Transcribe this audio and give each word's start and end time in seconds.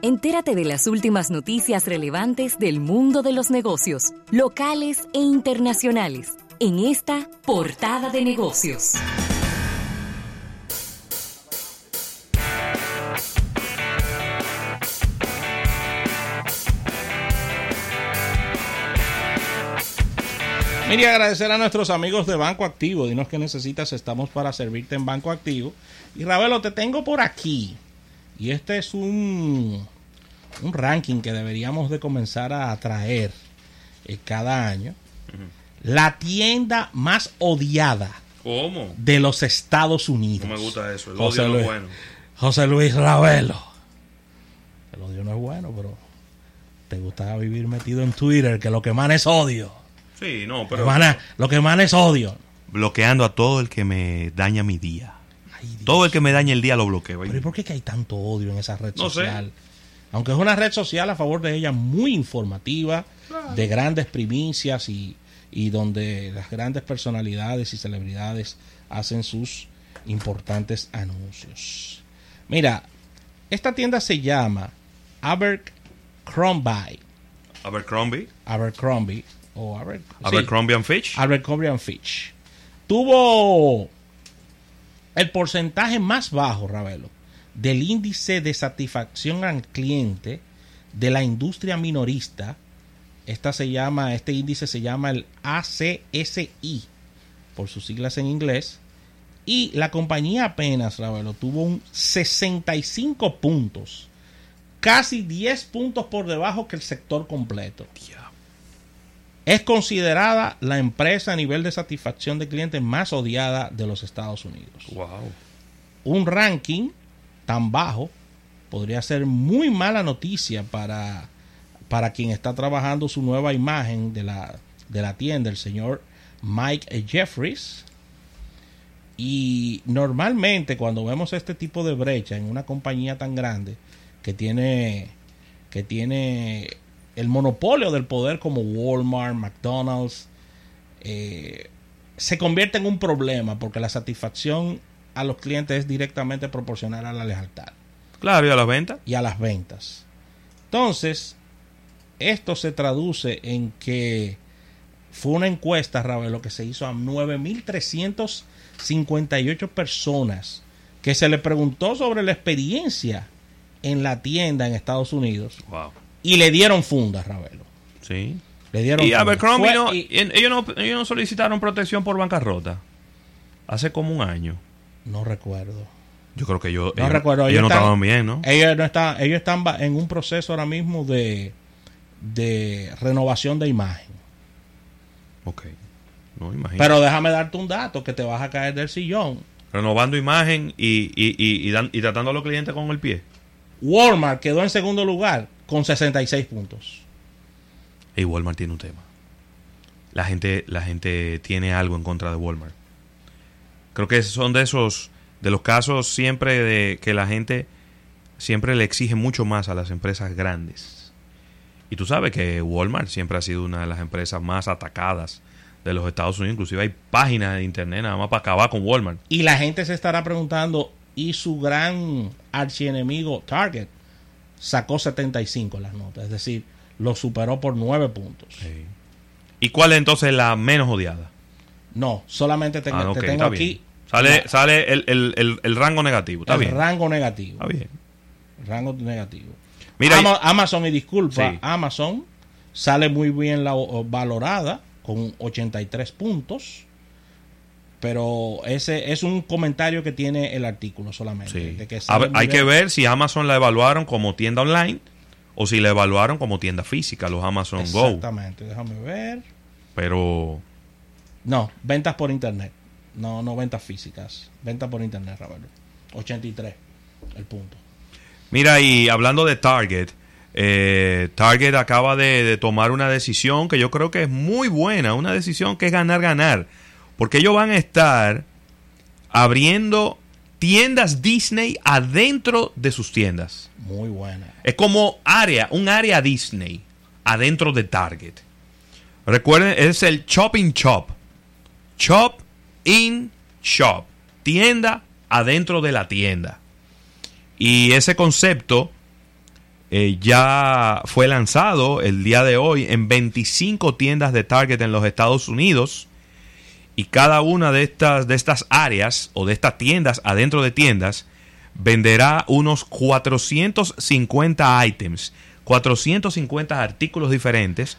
Entérate 0.00 0.54
de 0.54 0.64
las 0.64 0.86
últimas 0.86 1.30
noticias 1.30 1.86
relevantes 1.86 2.58
del 2.58 2.80
mundo 2.80 3.22
de 3.22 3.32
los 3.32 3.50
negocios, 3.50 4.12
locales 4.30 5.08
e 5.12 5.18
internacionales, 5.18 6.36
en 6.60 6.78
esta 6.78 7.28
portada 7.44 8.08
de 8.10 8.22
negocios. 8.22 8.94
Mire, 20.88 21.06
agradecer 21.06 21.52
a 21.52 21.58
nuestros 21.58 21.90
amigos 21.90 22.26
de 22.26 22.36
Banco 22.36 22.64
Activo. 22.64 23.06
Dinos 23.06 23.28
que 23.28 23.38
necesitas, 23.38 23.92
estamos 23.92 24.30
para 24.30 24.54
servirte 24.54 24.94
en 24.94 25.04
Banco 25.04 25.30
Activo. 25.30 25.74
Y 26.16 26.24
Ravelo, 26.24 26.62
te 26.62 26.70
tengo 26.70 27.04
por 27.04 27.20
aquí. 27.20 27.76
Y 28.38 28.50
este 28.52 28.78
es 28.78 28.94
un, 28.94 29.86
un 30.62 30.72
ranking 30.72 31.20
que 31.20 31.32
deberíamos 31.32 31.90
de 31.90 31.98
comenzar 31.98 32.52
a 32.52 32.76
traer 32.78 33.32
eh, 34.04 34.18
cada 34.24 34.68
año. 34.68 34.94
La 35.82 36.18
tienda 36.18 36.90
más 36.92 37.30
odiada 37.38 38.10
¿Cómo? 38.42 38.92
de 38.96 39.20
los 39.20 39.42
Estados 39.42 40.08
Unidos. 40.08 40.48
No 40.48 40.54
me 40.54 40.60
gusta 40.60 40.92
eso. 40.94 41.12
El 41.12 41.18
José 41.18 41.42
odio 41.42 41.48
no 41.48 41.54
Luis, 41.54 41.60
es 41.62 41.66
bueno. 41.72 41.86
José 42.36 42.66
Luis 42.66 42.94
Ravelo. 42.94 43.60
El 44.92 45.02
odio 45.02 45.24
no 45.24 45.32
es 45.32 45.36
bueno, 45.38 45.72
pero 45.76 45.96
te 46.88 46.98
gusta 46.98 47.36
vivir 47.36 47.68
metido 47.68 48.02
en 48.02 48.12
Twitter, 48.12 48.58
que 48.58 48.70
lo 48.70 48.80
que 48.82 48.92
mana 48.92 49.14
es 49.14 49.26
odio. 49.26 49.72
Sí, 50.18 50.44
no, 50.48 50.62
Lo 50.62 50.68
pero. 50.68 50.86
mana- 50.86 51.18
lo 51.36 51.48
que 51.48 51.60
mana 51.60 51.82
es 51.84 51.92
odio. 51.92 52.36
Bloqueando 52.68 53.24
a 53.24 53.34
todo 53.34 53.60
el 53.60 53.68
que 53.68 53.84
me 53.84 54.30
daña 54.34 54.62
mi 54.62 54.78
día. 54.78 55.14
Ay. 55.60 55.78
Todo 55.84 56.04
el 56.04 56.10
que 56.10 56.20
me 56.20 56.32
dañe 56.32 56.52
el 56.52 56.62
día 56.62 56.76
lo 56.76 56.86
bloqueo. 56.86 57.20
Pero 57.20 57.36
¿y 57.36 57.40
por 57.40 57.52
qué 57.52 57.64
que 57.64 57.72
hay 57.72 57.80
tanto 57.80 58.16
odio 58.16 58.50
en 58.52 58.58
esa 58.58 58.76
red 58.76 58.94
No 58.96 59.08
sé. 59.10 59.14
social? 59.20 59.52
Aunque 60.12 60.32
es 60.32 60.38
una 60.38 60.56
red 60.56 60.72
social 60.72 61.10
a 61.10 61.16
favor 61.16 61.40
de 61.42 61.54
ella 61.54 61.70
muy 61.72 62.14
informativa, 62.14 63.04
de 63.54 63.66
grandes 63.66 64.06
primicias 64.06 64.88
y, 64.88 65.16
y 65.50 65.68
donde 65.70 66.32
las 66.34 66.50
grandes 66.50 66.82
personalidades 66.82 67.74
y 67.74 67.76
celebridades 67.76 68.56
hacen 68.88 69.22
sus 69.22 69.68
importantes 70.06 70.88
anuncios. 70.92 72.02
Mira, 72.48 72.84
esta 73.50 73.74
tienda 73.74 74.00
se 74.00 74.20
llama 74.20 74.70
Abercrombie, 75.20 77.00
Abercrombie. 77.64 78.28
Abercrombie 78.46 79.24
o 79.54 79.76
Aber- 79.78 79.98
sí, 79.98 80.04
Abercrombie 80.22 80.74
and 80.74 80.84
Fitch. 80.84 81.18
Abercrombie 81.18 81.68
and 81.68 81.80
Fitch. 81.80 82.32
Tuvo 82.86 83.90
el 85.18 85.30
porcentaje 85.30 85.98
más 85.98 86.30
bajo, 86.30 86.68
Ravelo, 86.68 87.10
del 87.54 87.82
índice 87.82 88.40
de 88.40 88.54
satisfacción 88.54 89.42
al 89.44 89.66
cliente 89.66 90.40
de 90.92 91.10
la 91.10 91.24
industria 91.24 91.76
minorista. 91.76 92.56
Esta 93.26 93.52
se 93.52 93.68
llama, 93.70 94.14
este 94.14 94.32
índice 94.32 94.66
se 94.66 94.80
llama 94.80 95.10
el 95.10 95.26
ACSI, 95.42 96.84
por 97.56 97.68
sus 97.68 97.86
siglas 97.86 98.16
en 98.18 98.26
inglés. 98.26 98.78
Y 99.44 99.72
la 99.74 99.90
compañía 99.90 100.44
apenas, 100.44 100.98
Ravelo, 100.98 101.32
tuvo 101.32 101.62
un 101.62 101.82
65 101.90 103.36
puntos. 103.36 104.08
Casi 104.78 105.22
10 105.22 105.64
puntos 105.64 106.06
por 106.06 106.26
debajo 106.26 106.68
que 106.68 106.76
el 106.76 106.82
sector 106.82 107.26
completo. 107.26 107.86
Es 109.48 109.62
considerada 109.62 110.58
la 110.60 110.76
empresa 110.76 111.32
a 111.32 111.36
nivel 111.36 111.62
de 111.62 111.72
satisfacción 111.72 112.38
de 112.38 112.48
clientes 112.48 112.82
más 112.82 113.14
odiada 113.14 113.70
de 113.70 113.86
los 113.86 114.02
Estados 114.02 114.44
Unidos. 114.44 114.84
Wow. 114.92 115.32
Un 116.04 116.26
ranking 116.26 116.90
tan 117.46 117.72
bajo 117.72 118.10
podría 118.68 119.00
ser 119.00 119.24
muy 119.24 119.70
mala 119.70 120.02
noticia 120.02 120.64
para, 120.64 121.30
para 121.88 122.12
quien 122.12 122.28
está 122.28 122.54
trabajando 122.54 123.08
su 123.08 123.22
nueva 123.22 123.54
imagen 123.54 124.12
de 124.12 124.22
la, 124.22 124.56
de 124.90 125.00
la 125.00 125.14
tienda, 125.14 125.48
el 125.48 125.56
señor 125.56 126.02
Mike 126.42 127.06
Jeffries. 127.08 127.86
Y 129.16 129.80
normalmente 129.86 130.76
cuando 130.76 131.06
vemos 131.06 131.32
este 131.32 131.54
tipo 131.54 131.84
de 131.84 131.94
brecha 131.94 132.36
en 132.36 132.44
una 132.44 132.66
compañía 132.66 133.16
tan 133.16 133.34
grande 133.34 133.78
que 134.22 134.34
tiene, 134.34 135.08
que 135.70 135.82
tiene 135.82 136.68
el 137.18 137.28
monopolio 137.28 137.90
del 137.90 138.04
poder 138.04 138.38
como 138.38 138.60
Walmart, 138.60 139.34
McDonald's, 139.34 140.28
eh, 141.00 141.70
se 142.16 142.38
convierte 142.38 142.78
en 142.78 142.86
un 142.86 142.98
problema 142.98 143.58
porque 143.58 143.80
la 143.80 143.88
satisfacción 143.88 144.80
a 145.14 145.24
los 145.24 145.36
clientes 145.36 145.80
es 145.80 145.88
directamente 145.88 146.48
proporcional 146.48 147.06
a 147.06 147.12
la 147.12 147.24
lealtad 147.24 147.68
Claro, 148.20 148.46
¿y 148.46 148.50
a 148.50 148.56
las 148.56 148.66
ventas? 148.66 148.98
y 149.04 149.14
a 149.14 149.22
las 149.22 149.38
ventas. 149.38 150.04
Entonces, 150.64 151.36
esto 152.18 152.56
se 152.56 152.72
traduce 152.72 153.38
en 153.42 153.72
que 153.78 154.36
fue 155.12 155.32
una 155.32 155.46
encuesta, 155.46 156.02
Ravelo, 156.02 156.42
que 156.42 156.50
se 156.50 156.64
hizo 156.64 156.86
a 156.86 156.92
9.358 156.92 159.68
personas 159.68 160.62
que 161.02 161.14
se 161.14 161.28
le 161.28 161.38
preguntó 161.38 161.94
sobre 161.94 162.22
la 162.22 162.32
experiencia 162.32 163.26
en 163.82 164.02
la 164.02 164.22
tienda 164.22 164.66
en 164.66 164.74
Estados 164.74 165.12
Unidos 165.12 165.58
Wow. 165.68 165.92
Y 166.22 166.36
le 166.36 166.50
dieron 166.50 166.82
fundas, 166.82 167.26
Ravelo. 167.26 167.64
Sí. 168.00 168.36
Le 168.72 168.82
dieron 168.82 169.00
Y 169.06 169.10
fundas. 169.10 169.20
Abercrombie 169.22 169.74
no, 169.74 169.94
y- 169.94 170.06
y- 170.10 170.18
ellos 170.34 170.50
no, 170.50 170.64
ellos 170.76 170.98
no 170.98 171.04
solicitaron 171.04 171.60
protección 171.60 172.04
por 172.04 172.16
bancarrota. 172.18 172.78
Hace 173.66 173.92
como 173.92 174.12
un 174.14 174.22
año. 174.22 174.56
no 175.04 175.24
recuerdo. 175.24 175.86
Yo 176.36 176.46
creo 176.46 176.60
que 176.60 176.70
yo, 176.72 176.92
No 176.96 177.02
ellos, 177.02 177.12
recuerdo. 177.12 177.48
ellos 177.48 177.62
no 177.62 177.66
están- 177.68 177.78
estaban 177.82 178.00
bien, 178.00 178.24
¿no? 178.26 178.40
Ellos, 178.44 178.76
no 178.76 178.84
están, 178.84 179.20
ellos 179.20 179.36
están 179.38 179.64
en 179.80 179.96
un 179.96 180.06
proceso 180.06 180.52
ahora 180.52 180.66
mismo 180.66 181.04
de, 181.04 181.52
de 182.20 182.92
renovación 183.00 183.58
de 183.58 183.68
imagen. 183.68 184.12
Ok. 185.44 185.64
No, 186.38 186.52
imagino. 186.52 186.78
Pero 186.78 187.00
déjame 187.00 187.30
darte 187.30 187.56
un 187.56 187.66
dato 187.68 188.04
que 188.04 188.12
te 188.12 188.22
vas 188.22 188.40
a 188.42 188.50
caer 188.50 188.74
del 188.74 188.88
sillón. 188.88 189.40
Renovando 189.72 190.16
imagen 190.16 190.72
y, 190.76 191.10
y, 191.16 191.34
y, 191.36 191.68
y 191.68 191.70
dan- 191.72 191.90
y 191.92 192.00
tratando 192.00 192.30
a 192.30 192.34
los 192.34 192.42
clientes 192.42 192.72
con 192.74 192.88
el 192.90 192.98
pie. 193.00 193.22
Walmart 193.82 194.40
quedó 194.40 194.62
en 194.62 194.70
segundo 194.70 195.04
lugar 195.04 195.48
con 195.68 195.84
66 195.84 196.46
puntos. 196.46 197.02
Y 198.16 198.24
Walmart 198.24 198.56
tiene 198.56 198.72
un 198.72 198.78
tema. 198.78 199.02
La 200.12 200.24
gente, 200.24 200.64
la 200.66 200.82
gente 200.82 201.38
tiene 201.40 201.74
algo 201.74 201.94
en 201.94 202.02
contra 202.02 202.30
de 202.30 202.36
Walmart. 202.36 202.74
Creo 203.92 204.08
que 204.08 204.22
son 204.22 204.52
de 204.52 204.62
esos, 204.62 205.10
de 205.42 205.50
los 205.50 205.60
casos 205.60 206.08
siempre 206.08 206.58
de 206.58 206.98
que 206.98 207.12
la 207.14 207.26
gente 207.26 207.66
siempre 208.38 208.74
le 208.74 208.84
exige 208.84 209.14
mucho 209.14 209.44
más 209.44 209.68
a 209.68 209.74
las 209.74 209.90
empresas 209.90 210.34
grandes. 210.34 211.12
Y 211.90 211.96
tú 211.96 212.06
sabes 212.06 212.32
que 212.32 212.62
Walmart 212.62 213.08
siempre 213.08 213.36
ha 213.36 213.42
sido 213.42 213.64
una 213.64 213.82
de 213.82 213.86
las 213.86 214.00
empresas 214.00 214.40
más 214.40 214.68
atacadas 214.68 215.42
de 215.84 215.92
los 215.92 216.08
Estados 216.08 216.38
Unidos. 216.38 216.54
Inclusive 216.54 216.82
hay 216.82 216.94
páginas 217.10 217.56
de 217.56 217.64
internet 217.64 218.02
nada 218.02 218.16
más 218.16 218.28
para 218.28 218.40
acabar 218.40 218.70
con 218.70 218.82
Walmart. 218.82 219.20
Y 219.28 219.42
la 219.42 219.58
gente 219.58 219.84
se 219.84 219.92
estará 219.92 220.24
preguntando, 220.24 220.92
¿y 221.14 221.34
su 221.34 221.60
gran 221.60 222.30
archienemigo 222.52 223.42
Target? 223.44 223.88
Sacó 224.58 224.98
75 224.98 225.76
en 225.76 225.82
las 225.82 225.94
notas, 225.94 226.24
es 226.24 226.30
decir, 226.30 226.64
lo 226.98 227.14
superó 227.14 227.60
por 227.60 227.76
9 227.76 228.08
puntos. 228.08 228.48
¿Y 229.60 229.68
cuál 229.70 229.92
es 229.92 229.98
entonces 229.98 230.32
la 230.32 230.56
menos 230.56 230.88
odiada? 230.88 231.30
No, 231.94 232.22
solamente 232.26 232.80
te, 232.80 232.90
Ah, 232.92 233.00
te 233.02 233.06
ok, 233.06 233.20
tengo 233.20 233.44
aquí 233.44 233.64
bien. 233.66 233.80
Sale, 234.10 234.48
sale 234.48 234.92
el, 234.92 235.04
el- 235.06 235.34
el- 235.36 235.60
el 235.62 235.76
rango 235.76 236.02
negativo. 236.02 236.42
Está 236.42 236.56
bien. 236.56 236.74
rango 236.76 237.08
negativo. 237.08 237.52
Está 237.60 237.66
bien. 237.66 237.88
rango 238.66 238.92
negativo. 238.94 239.52
Mira, 239.98 240.18
Ama- 240.18 240.38
Amazon, 240.42 240.86
y 240.86 240.90
disculpa, 240.90 241.50
Sí. 241.52 241.58
Amazon 241.60 242.24
sale 242.72 243.08
muy 243.08 243.30
bien 243.30 243.64
la, 243.64 243.74
valorada 244.06 244.80
con 245.02 245.34
83 245.38 246.12
puntos. 246.12 246.84
Pero 248.00 248.60
ese 248.64 249.12
es 249.12 249.22
un 249.24 249.42
comentario 249.42 250.02
que 250.04 250.12
tiene 250.12 250.54
el 250.54 250.64
artículo 250.64 251.12
solamente. 251.12 251.52
Sí. 251.52 251.76
de 251.76 251.86
que 251.88 251.96
A 251.96 252.00
sale 252.00 252.20
ver, 252.20 252.30
muy 252.30 252.40
hay 252.40 252.48
que 252.48 252.62
ver 252.62 252.90
si 252.90 253.06
Amazon 253.06 253.48
la 253.48 253.56
evaluaron 253.56 254.04
como 254.04 254.34
tienda 254.36 254.62
online 254.62 255.00
o 255.56 255.66
si 255.66 255.80
la 255.80 255.88
evaluaron 255.88 256.38
como 256.38 256.60
tienda 256.60 256.84
física, 256.84 257.28
los 257.28 257.42
Amazon 257.42 257.84
Go. 257.90 258.06
Exactamente, 258.06 258.64
déjame 258.64 259.00
ver. 259.00 259.42
Pero 259.96 260.60
No, 261.44 261.70
ventas 261.82 262.14
por 262.14 262.30
internet. 262.30 262.70
No, 263.16 263.42
no 263.42 263.56
ventas 263.56 263.82
físicas. 263.82 264.48
Ventas 264.62 264.88
por 264.88 265.02
internet, 265.02 265.36
Roberto. 265.40 265.66
83, 266.12 266.74
el 267.36 267.44
punto. 267.44 267.76
mira, 268.52 268.80
y 268.80 269.08
hablando 269.08 269.44
de 269.44 269.56
Target, 269.56 270.10
eh, 270.54 271.28
Target 271.34 271.74
acaba 271.74 272.14
de, 272.14 272.44
de 272.44 272.56
tomar 272.56 272.92
una 272.92 273.08
decisión 273.08 273.68
que 273.68 273.78
yo 273.80 273.90
creo 273.90 274.12
que 274.12 274.22
es 274.22 274.28
muy 274.28 274.68
buena, 274.68 275.14
una 275.14 275.32
decisión 275.32 275.76
que 275.76 275.86
es 275.86 275.92
ganar, 275.92 276.20
ganar. 276.20 276.66
Porque 277.18 277.38
ellos 277.38 277.54
van 277.54 277.70
a 277.70 277.76
estar 277.76 278.44
abriendo 279.28 280.18
tiendas 280.58 281.20
Disney 281.20 281.76
adentro 281.84 282.72
de 282.76 282.92
sus 282.92 283.12
tiendas. 283.12 283.70
Muy 283.76 284.08
buena. 284.08 284.54
Es 284.64 284.74
como 284.74 285.18
área, 285.24 285.68
un 285.70 285.88
área 285.88 286.22
Disney 286.22 286.80
adentro 287.24 287.72
de 287.72 287.84
Target. 287.84 288.34
Recuerden, 289.26 289.74
es 289.76 290.02
el 290.02 290.24
Shopping 290.24 290.72
Shop. 290.72 291.08
Shop 291.98 292.36
in 292.84 293.30
Shop. 293.62 294.04
Tienda 294.42 295.02
adentro 295.28 295.80
de 295.82 295.92
la 295.92 296.08
tienda. 296.08 296.60
Y 297.58 297.92
ese 297.92 298.14
concepto 298.16 298.90
eh, 299.90 300.18
ya 300.20 301.02
fue 301.04 301.28
lanzado 301.28 302.00
el 302.00 302.22
día 302.22 302.44
de 302.44 302.56
hoy 302.56 302.86
en 302.88 303.08
25 303.08 303.96
tiendas 303.96 304.32
de 304.32 304.44
Target 304.44 304.80
en 304.80 304.92
los 304.92 305.04
Estados 305.04 305.48
Unidos. 305.48 306.08
Y 306.98 307.04
cada 307.04 307.42
una 307.42 307.70
de 307.70 307.84
estas, 307.84 308.26
de 308.26 308.34
estas 308.34 308.66
áreas 308.70 309.30
o 309.32 309.46
de 309.46 309.52
estas 309.52 309.78
tiendas 309.78 310.20
adentro 310.24 310.62
de 310.62 310.72
tiendas 310.72 311.26
venderá 311.74 312.44
unos 312.48 312.84
450 312.84 314.84
items, 314.84 315.32
450 315.62 316.82
artículos 316.82 317.30
diferentes, 317.30 317.98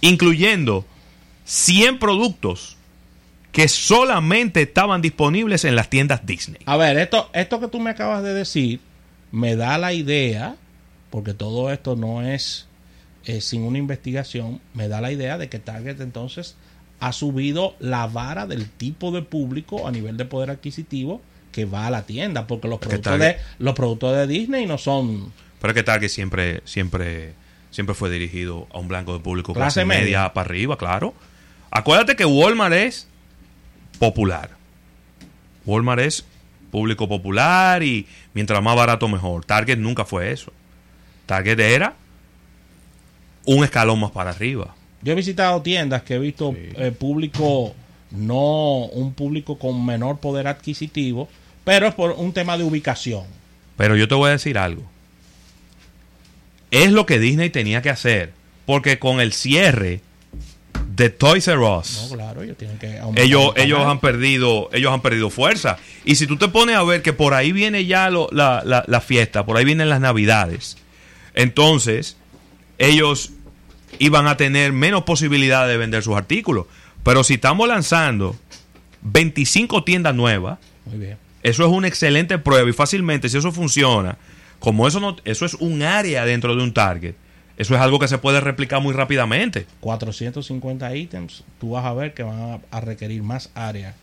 incluyendo 0.00 0.86
100 1.44 1.98
productos 1.98 2.78
que 3.52 3.68
solamente 3.68 4.62
estaban 4.62 5.02
disponibles 5.02 5.66
en 5.66 5.76
las 5.76 5.90
tiendas 5.90 6.24
Disney. 6.24 6.62
A 6.64 6.78
ver, 6.78 6.96
esto, 6.96 7.28
esto 7.34 7.60
que 7.60 7.68
tú 7.68 7.80
me 7.80 7.90
acabas 7.90 8.22
de 8.22 8.32
decir 8.32 8.80
me 9.30 9.56
da 9.56 9.76
la 9.76 9.92
idea, 9.92 10.56
porque 11.10 11.34
todo 11.34 11.70
esto 11.70 11.96
no 11.96 12.26
es 12.26 12.66
eh, 13.26 13.42
sin 13.42 13.64
una 13.64 13.76
investigación, 13.76 14.62
me 14.72 14.88
da 14.88 15.02
la 15.02 15.12
idea 15.12 15.36
de 15.36 15.50
que 15.50 15.58
Target 15.58 16.00
entonces 16.00 16.56
ha 17.00 17.12
subido 17.12 17.74
la 17.80 18.06
vara 18.06 18.46
del 18.46 18.68
tipo 18.68 19.10
de 19.12 19.22
público 19.22 19.86
a 19.86 19.92
nivel 19.92 20.16
de 20.16 20.24
poder 20.24 20.50
adquisitivo 20.50 21.20
que 21.52 21.64
va 21.64 21.86
a 21.86 21.90
la 21.90 22.02
tienda, 22.02 22.46
porque 22.46 22.68
los 22.68 22.78
productos, 22.78 23.18
de, 23.18 23.36
los 23.58 23.74
productos 23.74 24.16
de 24.16 24.26
Disney 24.26 24.66
no 24.66 24.78
son... 24.78 25.32
Pero 25.60 25.72
es 25.72 25.74
que 25.74 25.82
Target 25.82 26.08
siempre, 26.08 26.60
siempre, 26.64 27.32
siempre 27.70 27.94
fue 27.94 28.10
dirigido 28.10 28.66
a 28.72 28.78
un 28.78 28.88
blanco 28.88 29.12
de 29.12 29.20
público 29.20 29.54
Clase 29.54 29.80
clase, 29.80 29.84
media, 29.84 30.02
media. 30.02 30.32
para 30.32 30.48
arriba, 30.48 30.76
claro. 30.76 31.14
Acuérdate 31.70 32.16
que 32.16 32.24
Walmart 32.24 32.74
es 32.74 33.08
popular. 33.98 34.50
Walmart 35.64 36.00
es 36.00 36.24
público 36.70 37.08
popular 37.08 37.82
y 37.82 38.06
mientras 38.34 38.62
más 38.62 38.76
barato 38.76 39.08
mejor. 39.08 39.44
Target 39.44 39.78
nunca 39.78 40.04
fue 40.04 40.32
eso. 40.32 40.52
Target 41.26 41.58
era 41.58 41.94
un 43.44 43.64
escalón 43.64 44.00
más 44.00 44.10
para 44.10 44.30
arriba. 44.30 44.74
Yo 45.02 45.12
he 45.12 45.14
visitado 45.16 45.62
tiendas 45.62 46.02
que 46.02 46.14
he 46.14 46.18
visto 46.18 46.52
Sí. 46.52 46.68
eh, 46.76 46.90
público, 46.92 47.74
no 48.10 48.86
un 48.86 49.12
público 49.14 49.58
con 49.58 49.84
menor 49.84 50.18
poder 50.18 50.46
adquisitivo, 50.48 51.28
pero 51.64 51.86
es 51.88 51.94
por 51.94 52.12
un 52.12 52.32
tema 52.32 52.56
de 52.58 52.64
ubicación. 52.64 53.24
Pero 53.76 53.96
yo 53.96 54.08
te 54.08 54.14
voy 54.14 54.28
a 54.28 54.32
decir 54.32 54.58
algo. 54.58 54.82
Es 56.70 56.92
lo 56.92 57.06
que 57.06 57.18
Disney 57.18 57.50
tenía 57.50 57.82
que 57.82 57.90
hacer. 57.90 58.32
Porque 58.66 58.98
con 58.98 59.20
el 59.20 59.32
cierre 59.32 60.00
de 60.94 61.08
Toys 61.10 61.48
R 61.48 61.58
Us, 61.60 62.08
No, 62.10 62.16
claro, 62.16 62.42
ellos 62.42 62.56
tienen 62.58 62.76
que 62.78 62.98
aumentar 62.98 63.24
ellos, 63.24 63.80
han 63.86 64.00
perdido, 64.00 64.68
ellos 64.72 64.92
han 64.92 65.00
perdido 65.00 65.30
fuerza. 65.30 65.78
Y 66.04 66.16
si 66.16 66.26
tú 66.26 66.36
te 66.36 66.48
pones 66.48 66.76
a 66.76 66.82
ver 66.82 67.00
que 67.02 67.12
por 67.14 67.32
ahí 67.34 67.52
viene 67.52 67.86
ya 67.86 68.10
lo- 68.10 68.28
la, 68.32 68.62
la- 68.66 68.84
la 68.86 69.00
fiesta, 69.00 69.46
por 69.46 69.56
ahí 69.56 69.64
vienen 69.64 69.88
las 69.88 70.00
navidades, 70.00 70.76
entonces 71.34 72.16
ellos 72.78 73.30
iban 73.98 74.26
a 74.26 74.36
tener 74.36 74.72
menos 74.72 75.02
posibilidad 75.04 75.66
de 75.68 75.76
vender 75.76 76.02
sus 76.02 76.16
artículos. 76.16 76.66
Pero 77.02 77.24
si 77.24 77.34
estamos 77.34 77.68
lanzando 77.68 78.36
25 79.02 79.84
tiendas 79.84 80.14
nuevas, 80.14 80.58
Muy 80.84 80.98
bien. 80.98 81.16
eso 81.42 81.64
es 81.64 81.70
una 81.70 81.88
excelente 81.88 82.38
prueba 82.38 82.68
y 82.68 82.72
fácilmente 82.72 83.28
si 83.28 83.38
eso 83.38 83.52
funciona, 83.52 84.16
como 84.58 84.88
eso 84.88 85.00
no, 85.00 85.16
eso 85.24 85.46
es 85.46 85.54
un 85.54 85.82
área 85.82 86.24
dentro 86.24 86.56
de 86.56 86.62
un 86.62 86.72
target, 86.74 87.14
eso 87.56 87.74
es 87.74 87.80
algo 87.80 87.98
que 87.98 88.08
se 88.08 88.18
puede 88.18 88.40
replicar 88.40 88.80
muy 88.82 88.92
rápidamente. 88.92 89.66
450 89.80 90.94
ítems, 90.96 91.44
tú 91.60 91.70
vas 91.70 91.84
a 91.84 91.92
ver 91.94 92.14
que 92.14 92.22
van 92.22 92.40
a, 92.40 92.76
a 92.76 92.80
requerir 92.80 93.22
más 93.22 93.50
área. 93.54 93.94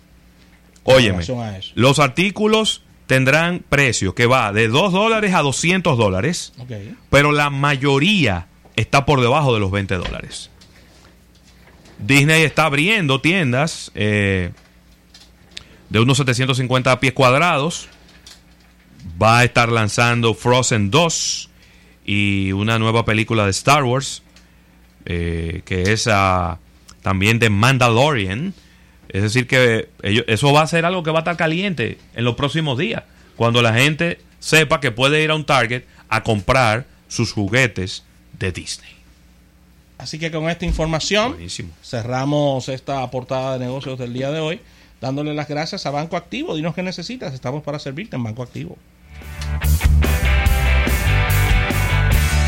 Óyeme, 0.84 1.24
los 1.74 2.00
artículos 2.00 2.84
tendrán 3.08 3.64
precio 3.68 4.14
que 4.16 4.26
va 4.28 4.52
de 4.54 4.68
2 4.68 4.94
dólares 4.94 5.34
a 5.34 5.42
200 5.42 5.98
dólares, 5.98 6.54
pero 7.10 7.32
la 7.32 7.50
mayoría 7.50 8.48
está 8.76 9.06
por 9.06 9.22
debajo 9.22 9.54
de 9.54 9.60
los 9.60 9.72
20 9.72 9.96
dólares. 9.96 10.50
Disney 12.00 12.44
está 12.44 12.66
abriendo 12.66 13.22
tiendas 13.22 13.92
eh, 13.96 14.52
de 15.90 16.00
unos 16.00 16.18
750 16.18 17.00
pies 17.00 17.14
cuadrados. 17.14 17.88
Va 19.22 19.40
a 19.40 19.44
estar 19.44 19.70
lanzando 19.70 20.34
Frozen 20.34 20.92
2 20.92 21.50
y 22.06 22.52
una 22.52 22.80
nueva 22.80 23.06
película 23.06 23.46
de 23.46 23.52
Star 23.52 23.84
Wars, 23.84 24.24
eh, 25.06 25.62
que 25.66 25.94
es 25.94 26.08
ah, 26.12 26.60
también 27.02 27.40
de 27.40 27.50
Mandalorian. 27.50 28.54
Es 29.10 29.22
decir, 29.22 29.48
que 29.48 29.90
eso 30.02 30.52
va 30.52 30.64
a 30.64 30.68
ser 30.68 30.86
algo 30.86 31.04
que 31.04 31.12
va 31.12 31.20
a 31.20 31.22
estar 31.22 31.38
caliente 31.38 32.00
en 32.16 32.26
los 32.26 32.36
próximos 32.36 32.78
días. 32.78 33.04
Cuando 33.36 33.62
la 33.62 33.74
gente 33.74 34.20
sepa 34.40 34.80
que 34.80 34.92
puede 34.92 35.24
ir 35.24 35.32
a 35.32 35.36
un 35.36 35.46
Target 35.46 35.84
a 36.10 36.24
comprar 36.24 36.86
sus 37.08 37.32
juguetes 37.32 38.04
de 38.40 38.52
Disney. 38.52 38.92
Así 39.98 40.20
que 40.20 40.32
con 40.32 40.50
esta 40.50 40.66
información 40.66 41.34
Buenísimo. 41.34 41.72
cerramos 41.82 42.68
esta 42.70 43.10
portada 43.12 43.58
de 43.58 43.66
negocios 43.66 43.98
del 43.98 44.14
día 44.14 44.30
de 44.32 44.40
hoy, 44.40 44.60
dándole 45.00 45.34
las 45.34 45.48
gracias 45.48 45.86
a 45.86 45.92
Banco 45.92 46.18
Activo. 46.18 46.56
Dinos 46.56 46.76
qué 46.76 46.84
necesitas, 46.84 47.34
estamos 47.34 47.64
para 47.64 47.80
servirte 47.80 48.16
en 48.16 48.24
Banco 48.24 48.44
Activo. 48.44 48.78